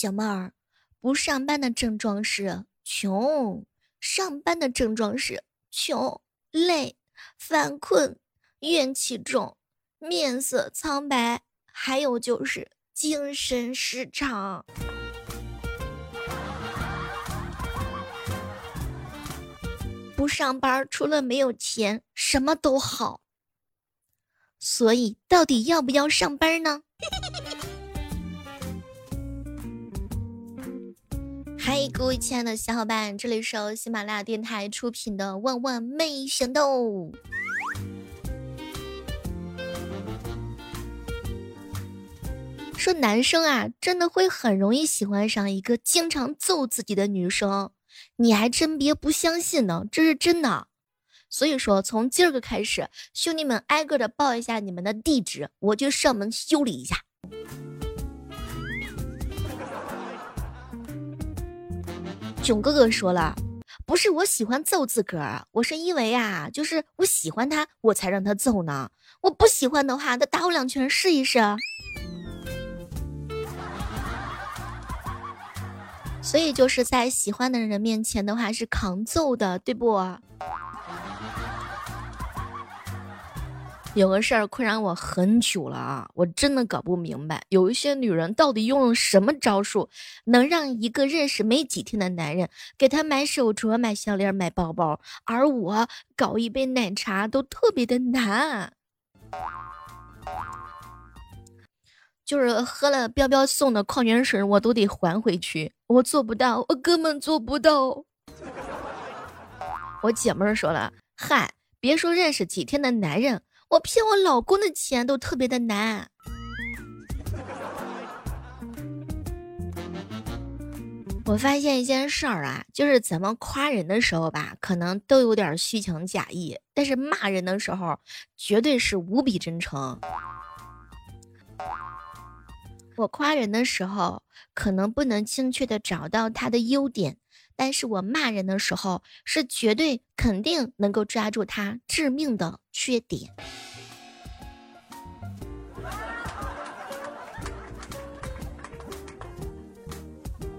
[0.00, 0.54] 小妹儿，
[0.98, 3.66] 不上班的症状是穷，
[4.00, 6.96] 上班的症状是穷、累、
[7.36, 8.18] 犯困、
[8.60, 9.58] 怨气重、
[9.98, 14.64] 面色苍白，还有就是精神失常。
[20.16, 23.20] 不上班，除了没有钱，什么都好。
[24.58, 26.84] 所以，到底要不要上班呢？
[31.72, 36.76] 嗨，各位亲爱的小伙伴，这里是由喜马拉雅电台出品的《万万没想到》。
[42.76, 47.70] 说男生啊，真的会很容易喜欢上一个经常揍自己的女生。
[48.16, 50.66] 你还真别不相信呢，这是真的。
[51.28, 57.04] 所以说，从今儿个开始，兄弟们挨个的报一下你们的地址，我就上门修理一下。
[62.42, 63.34] 囧哥哥说了，
[63.86, 68.90] 不是我喜欢揍自个儿，我是因为啊，就是我喜欢他，我才让他揍呢。
[69.20, 71.38] 我不喜欢的话，他打我两拳试一试。
[76.22, 79.96] 所以就是在喜欢的人面前的话是扛揍的，对不？
[83.94, 89.88] 有个事儿困扰我很久了啊，我真的搞不明白，有一些女人到底用了什么招数，
[90.24, 98.72] 能让一个认识没几天的男人给她买手镯、买项链、买包包，而我搞一杯奶茶都特别的难。
[102.24, 105.72] 就是喝了彪彪送的矿泉水，我都得还回去。
[105.88, 108.04] 我做不到，我根本做不到。
[110.02, 116.10] 我姐妹儿说了，嗨，别说认识几天的男人，我骗我老公的钱都特别的难。
[121.24, 127.96] 我发现一件事儿啊，就是咱们夸人的时候吧，可能都有点虚情假意，但是骂人的时候，
[128.36, 130.00] 绝对是无比真诚。
[132.96, 137.18] 我夸人的时候，可能不能精确的找到他的优点，
[137.60, 143.30] 但是我骂人的时候，是绝对肯定能够抓住他致命的缺点。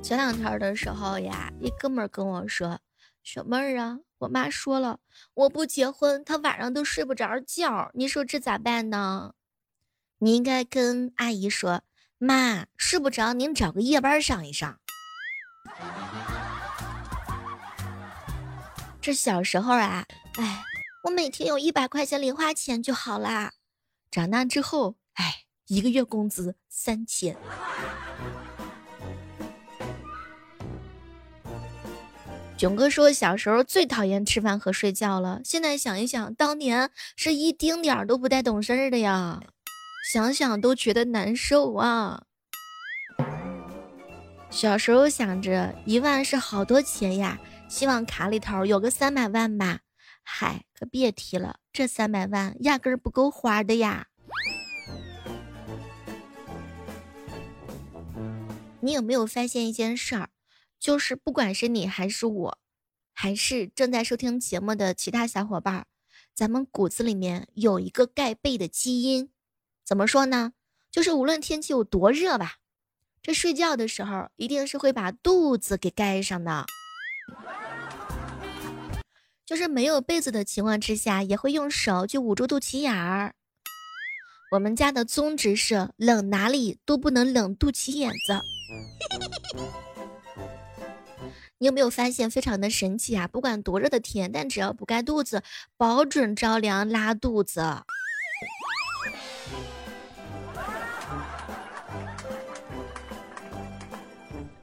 [0.04, 2.80] 前两天的时候呀，一哥们跟我说
[3.26, 5.00] ：“小妹儿啊，我妈说了，
[5.34, 9.34] 我不结婚，她晚上都睡不着觉，你说这咋办呢？”
[10.22, 11.82] 你应该跟阿姨说。
[12.20, 14.80] 妈睡不着，您找个夜班上一上。
[19.02, 20.06] 这小时候啊，
[20.38, 20.62] 哎，
[21.06, 23.52] 我每天有一百块钱零花钱就好啦。
[24.12, 27.36] 长大之后，哎，一个月工资三千。
[32.56, 35.42] 囧哥说，小时候最讨厌吃饭和睡觉了。
[35.44, 39.40] 现在想一想，当年是一丁点儿都不带懂事儿的呀。
[40.14, 42.22] 想想都觉得难受啊！
[44.52, 47.40] 小时候想着一万是好多钱呀，
[47.72, 49.80] 希望卡里头有个三百万吧。
[50.24, 54.08] 嗨，可别提了，这三百万压根儿不够花的呀。
[58.82, 60.30] 你有没有发现一件事儿？
[60.78, 62.58] 就是不管是你还是我，
[63.14, 65.88] 还是正在收听节目的其他小伙伴，
[66.36, 69.32] 咱们骨子里面有一个盖被的基因。
[69.86, 70.52] 怎么说呢？
[70.92, 72.56] 就是无论天气有多热吧，
[73.22, 76.66] 这睡觉的时候一定是会把肚子给盖上的。
[79.52, 83.36] 就是没有被子的情况之下，也会用手去捂住肚脐眼儿。
[84.54, 88.40] 我们家的宗旨是冷哪里都不能冷肚脐眼子。
[91.58, 93.28] 你有没有发现非常的神奇啊？
[93.28, 95.44] 不管多热的天，但只要不盖肚子，
[95.76, 97.62] 保准着凉拉肚子。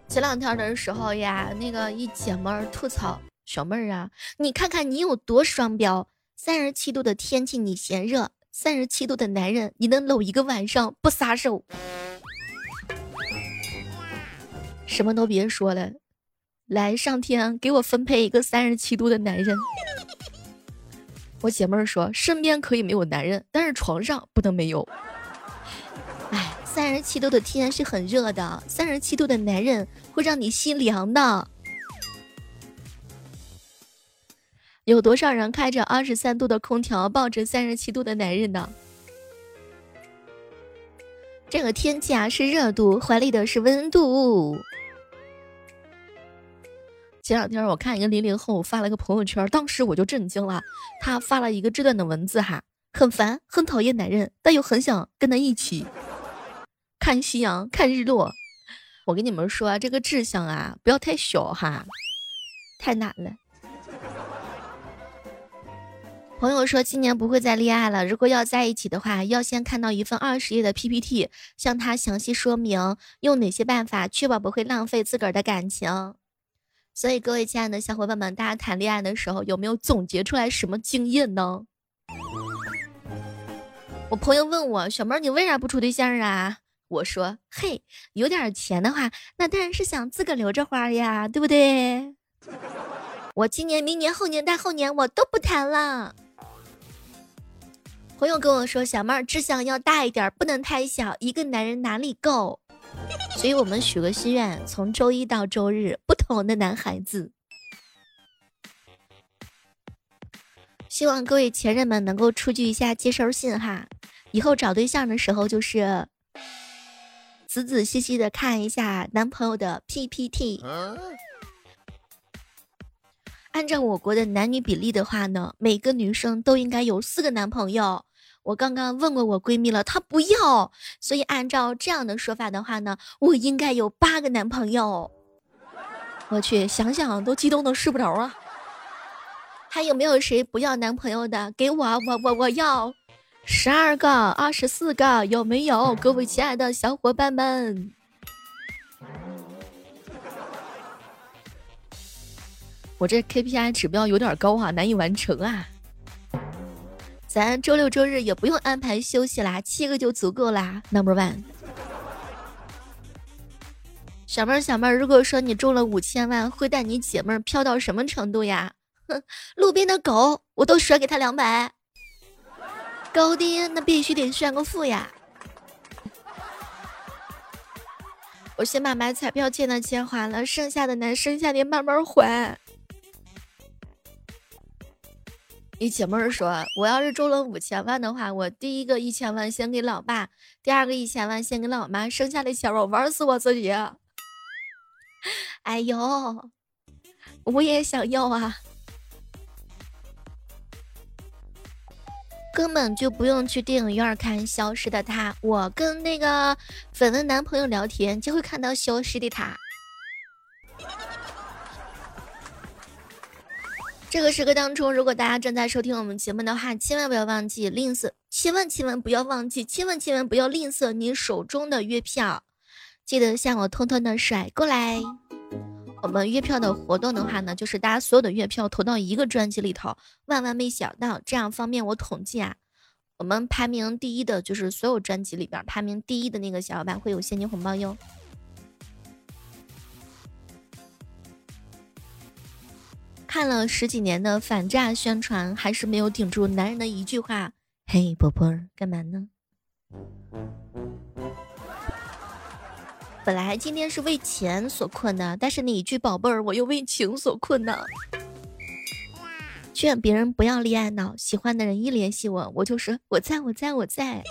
[0.08, 6.10] 前两天的时候呀，那个一姐们吐槽小妹儿啊，你看看你有多双标！
[6.36, 11.64] 三十七度的天气你嫌热，三十七度的男人你能搂一个晚上不撒手？
[14.84, 15.92] 什么都别说了，
[16.66, 19.56] 来上天给我分配一个三十七度的男人。
[21.40, 24.86] 我姐妹儿说，身边可以没有男人，但是床上不能没有。
[26.30, 26.54] 哎。
[26.64, 31.48] 三十七度的天是很热的，三十七度的男人会让你心凉的。
[34.88, 38.70] 有多少人开着二十三度的空调，抱着三十七度的男人呢？
[41.50, 44.56] 这个天气啊是热度，怀里的是温度。
[47.22, 50.62] 前两天我看一个零零后发了个朋友圈，当时我就震惊了。
[51.02, 52.62] 他发了一个这段的文字哈，
[52.94, 55.84] 很烦，很讨厌男人，但又很想跟他一起
[56.98, 58.32] 看夕阳、看日落。
[59.04, 61.84] 我跟你们说啊，这个志向啊，不要太小哈，
[62.78, 63.32] 太难了。
[66.38, 76.14] 朋友说今年不会再恋爱了，如果要在一起的话，要先看到一份二十页的 PPT，向他详细说明用哪些办法确保不会浪费自个儿的感情。
[76.94, 81.64] 所以各位亲爱的小伙伴们，大家谈恋爱的时候有没有总结出来什么经验呢？
[84.10, 86.58] 我朋友问我小妹，你为啥不处对象啊？
[86.86, 87.82] 我说嘿，
[88.12, 92.14] 有点钱的话，那当然是想自个留着花呀，对不对？
[93.34, 96.14] 我今年、明年、后年、大后年我都不谈了。
[98.18, 102.58] 朋友跟我说：“小妹儿志向要大一点，不能太小，一个男人哪里够？”
[103.38, 107.30] 所以，我们许个心愿，从周一到周日，不同的男孩子。
[110.88, 113.86] 希望各位前任们能够出具一下接收信哈，
[114.32, 116.08] 以后找对象的时候，就是
[117.46, 120.60] 仔仔细细的看一下男朋友的 PPT。
[123.52, 128.04] 按照我国的男女比例的话呢，每个女生都应该有四个男朋友。
[128.48, 135.10] 我刚刚问过我闺蜜了，她不要，所以按照这样的说法的话呢，我应该有八个男朋友。
[136.30, 138.34] 我去想想都激动的睡不着啊！
[139.68, 141.52] 还有没有谁不要男朋友的？
[141.58, 142.94] 给我，我我我要
[143.44, 145.94] 十二个、二十四个，有没有？
[145.96, 147.92] 各位亲爱的小伙伴们，
[152.96, 155.68] 我这 KPI 指标有点高啊，难以完成啊。
[157.28, 160.82] 咱周六周日也不用安排休息啦，七个就足够啦。
[160.88, 161.42] Number one，
[164.26, 168.72] 小妹儿小妹儿，如果说你中了五千万，会带你姐妹儿飘到什么程度呀？
[169.08, 169.22] 哼，
[169.56, 171.70] 路边的狗我都甩给他两百，
[173.12, 175.10] 高低那必须得炫个富呀！
[178.56, 182.58] 我先把买彩票欠的钱还了，剩下的呢，剩下的慢慢还。
[185.78, 190.28] 一姐妹儿说：“我要是中了五千万的话，我第一个一千万先给老爸，
[190.60, 193.72] 第二个一千万先给老妈，剩下的钱我玩死我自己。
[195.62, 196.50] ”哎呦，
[197.44, 198.56] 我也想要啊！
[202.52, 206.56] 根本就不用去电影院看《消失的她》，我跟那个
[206.92, 209.56] 绯闻男朋友聊天就会看到消失的她。
[214.18, 222.42] 这个时刻当中，如果大家正在收听我们节目的话，千万不要忘记吝啬，千万千万不要忘记，千万千万不要吝啬你手中的月票，
[223.06, 225.00] 记得向我偷偷的甩过来。
[226.02, 232.56] 我们月票的活动的话呢，就是大家所有的月票投到一个专辑里头，万万没想到，这样方便我统计啊。
[233.18, 237.96] 我们排名第一的就是所有专辑里边排名第一的那个小伙伴会有现金红包哟。
[243.28, 247.52] 看了十几年的反诈宣传，还是没有顶住男人的一句话
[247.86, 249.28] ：“嘿，宝贝儿，干嘛呢？”
[253.26, 257.84] 本来今天是为钱所困的，但是你一句“宝贝儿”，我又为情所困呢。
[259.74, 264.22] 劝别人不要恋爱脑，喜欢的人一联系我，我就说我在我在我在。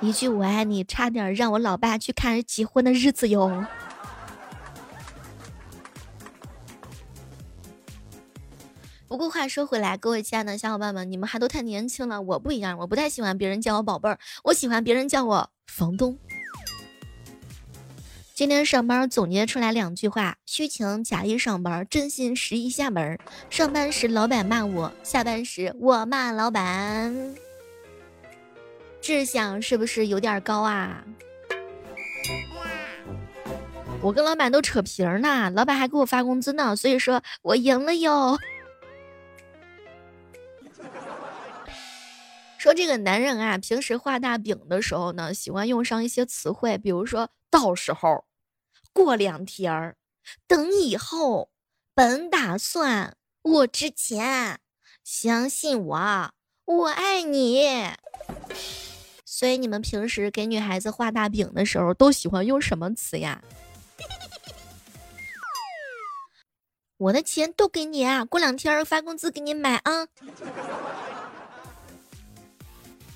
[0.00, 3.64] 一句“我爱你”，差点让我老爸去看结婚的日子哟。
[9.20, 12.22] 不过话说回来，各位亲爱的小伙伴们，你们还都太年轻了。
[12.22, 16.16] 我不一样，我不太喜欢别人叫我宝贝儿，我喜欢别人叫我房东。
[18.32, 23.18] 今天上班总结出来两句话：虚情假意上班，真心实意下班。
[23.50, 27.34] 上班时老板骂我，下班时我骂老板。
[29.02, 31.04] 志向是不是有点高啊？
[34.00, 38.38] 我跟老板都扯皮呢，老板还给我发工资呢，所以说我赢了哟。
[42.58, 48.24] 说这个男人啊，平时画大饼的时候呢，喜欢用上一些词汇，比如说到时候、
[48.92, 49.96] 过两天儿、
[50.46, 51.50] 等以后、
[51.94, 54.60] 本打算、我之前、
[55.02, 56.30] 相信我、
[56.66, 57.94] 我爱你。
[59.24, 63.42] 所以你们平时给女孩子画大饼的时候，都喜欢用什么词呀？
[67.00, 70.06] 我的钱都给你啊，过两天发工资给你买啊。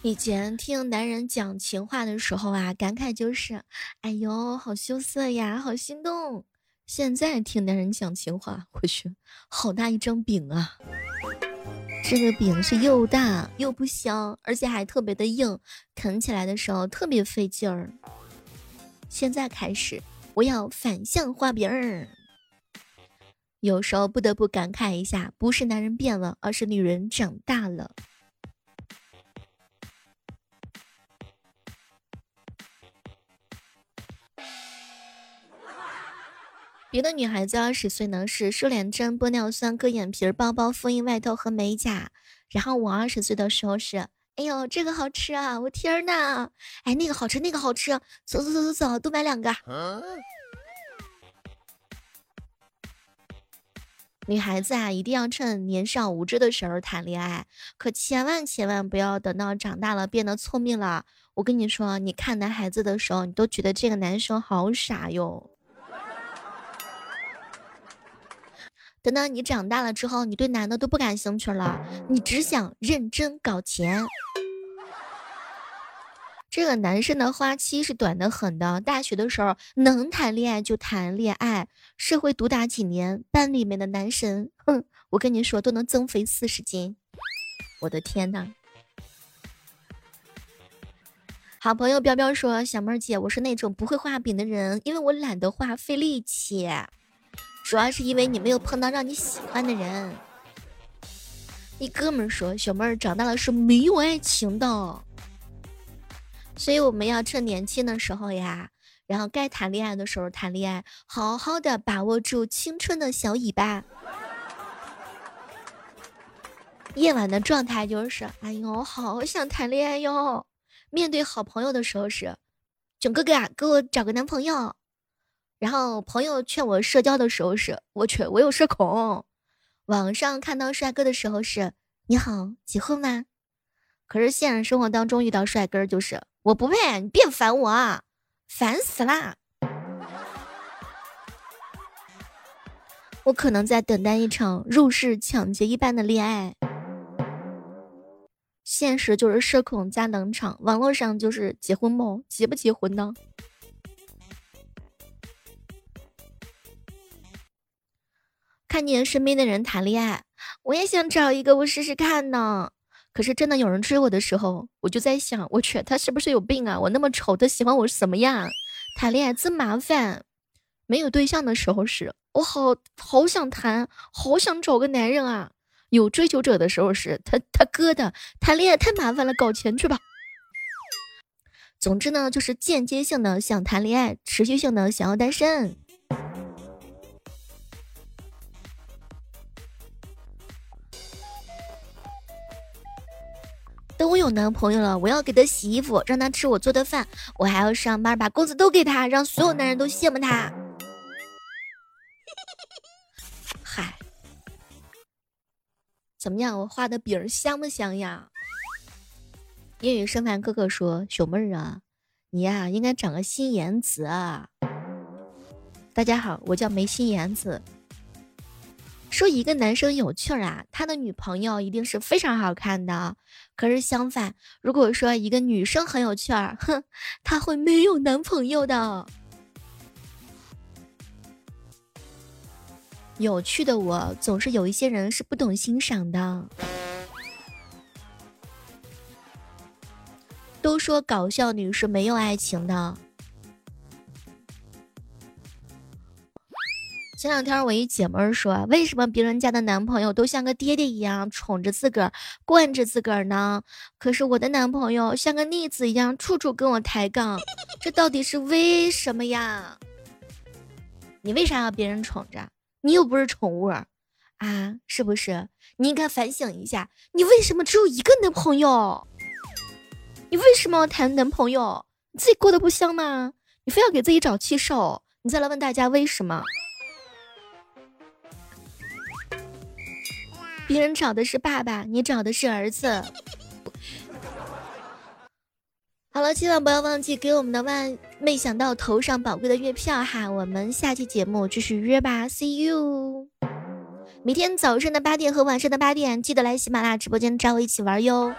[0.01, 3.63] 以前听男人讲情话的时候啊，感慨就是，
[4.01, 6.47] 哎呦，好羞涩呀，好心动。
[6.87, 9.15] 现在听男人讲情话，我去，
[9.51, 10.79] 好大一张饼啊！
[12.03, 15.59] 这个饼是又大又不香，而且还特别的硬，
[15.95, 17.93] 啃起来的时候特别费劲儿。
[19.11, 22.09] 现在开始，我要反向画饼儿。
[23.65, 27.93] 有时候不得不感慨一下，不是男人变了，而是女人长大了。
[36.91, 42.11] 别的女孩子二十岁呢是瘦脸针、玻尿酸、割眼皮、包包、复印外套和美甲，
[42.51, 43.97] 然后我二十岁的时候是，
[44.37, 46.51] 哎呦这个好吃啊，我天呐，
[46.83, 49.51] 哎那个好吃那个好吃，走走走走走，多买两个。
[54.27, 57.45] 女孩子啊，一定要趁年少无知的时候谈恋爱，
[57.77, 61.05] 可千万千万不要等到长大了变得聪明了。
[61.35, 65.51] 我跟你说，你看男孩子的时候，你都觉得这个男生好傻哟。
[69.03, 74.07] 等到你长大了之后，你对男的都不感兴趣了，你只想认真搞钱。
[76.55, 86.97] 这个男生的花期是短的很的，大学的时候能谈恋爱就谈恋爱，社会毒打几年，班里面的男神，哼，我跟你说都能增肥四十斤。
[87.81, 88.47] 我的天呐！
[91.59, 96.71] 好朋友彪彪说：“小妹儿姐，我是那种不会画饼的人，因为我懒得画，费力气。”
[97.67, 100.15] 主要是因为你没有碰到让你喜欢的人。
[101.81, 105.03] 一哥们说：“小妹儿长大了是没有爱情的，
[106.57, 108.71] 所以我们要趁年轻的时候呀，
[109.07, 113.85] 然后该谈恋爱的时候谈恋爱，好好的把握住青春的小尾巴。
[116.95, 120.47] 夜晚的状态就是：哎呦，好想谈恋爱哟。
[120.91, 122.37] 面对好朋友的时候是：
[123.01, 124.75] 囧哥哥啊，给我找个男朋友。”
[125.59, 129.25] 然后朋友劝我社交的时候是，我去，我有社恐。
[129.87, 131.73] 网上看到帅哥的时候是，
[132.07, 133.25] 你好，结婚吗？
[134.07, 138.03] 可是现实生活当中遇到帅哥就是，我不配，你别烦我啊，
[138.49, 139.35] 烦死啦！
[143.25, 146.55] 我可能在等待一场入室抢劫一般的恋爱。
[148.63, 153.15] 现实就是社恐加冷场，网络上就是结婚梦，结不结婚呢？
[158.69, 160.25] 看见身边的人谈恋爱，
[160.65, 162.73] 我也想找一个我试试看呢。
[163.15, 166.79] 可是真的有人追我的时候，我就在想，我去，他是不是有病啊？
[166.81, 168.49] 我那么丑，他喜欢我什么呀？
[168.99, 170.25] 谈恋爱真麻烦。
[170.87, 175.53] 没有对象的时候是，我好好想谈，好想找个男人啊。
[175.91, 179.97] 有追求者的时候是，他他哥的谈恋爱太麻烦了，搞钱去吧。
[181.79, 185.77] 总之呢，就是间接性的想谈恋爱，持续性的想要单身。
[194.05, 197.09] 等我有男朋友了，我要给他洗衣服，让他吃我做的饭，
[197.39, 200.53] 我还要上班把工资都给他，让所有男人都羡慕他。
[203.63, 203.95] 嗨，
[206.19, 206.61] 怎么样？
[206.61, 208.29] 我画的饼香不香呀？
[209.81, 211.81] 夜雨生凡哥哥说：“小妹儿啊，
[212.29, 214.47] 你呀应该长个心眼子啊。”
[215.95, 217.63] 大家好，我叫没心眼子。
[219.15, 223.15] 说一个男生有趣儿啊，他的女朋友一定是非常好看的。
[223.55, 226.83] 可是相反，如果说一个女生很有趣儿，哼，
[227.23, 229.07] 他会没有男朋友的。
[233.19, 236.49] 有趣的我，总是有一些人是不懂欣赏的。
[240.61, 242.99] 都说搞笑女是没有爱情的。
[247.25, 252.13] 前两天我一姐们说，为什么别人家的男朋友都像个爹爹一样宠着自个儿、
[252.45, 253.63] 惯着自个儿呢？
[253.97, 257.41] 可是我的男朋友像个逆子一样，处处跟我抬杠，
[257.81, 259.79] 这到底是为什么呀？
[261.23, 262.47] 你为啥要别人宠着？
[262.83, 263.73] 你又不是宠物
[264.37, 265.49] 啊，是不是？
[265.79, 269.09] 你应该反省一下，你为什么只有一个男朋友？
[270.29, 271.87] 你为什么要谈男朋友？
[272.13, 273.33] 你自己过得不香吗？
[273.65, 275.03] 你非要给自己找气受？
[275.23, 276.43] 你再来问大家为什么？
[280.75, 283.01] 别人找的是爸爸，你找的是儿子。
[286.13, 290.29] 好了，千万不要忘记给我们的万没想到投上宝贵的月票哈！
[290.29, 293.29] 我们下期节目继续约吧，See you。
[294.25, 298.35] 每天早上的八点和晚上的八点，记得来喜马拉雅直播间找我一起玩哟。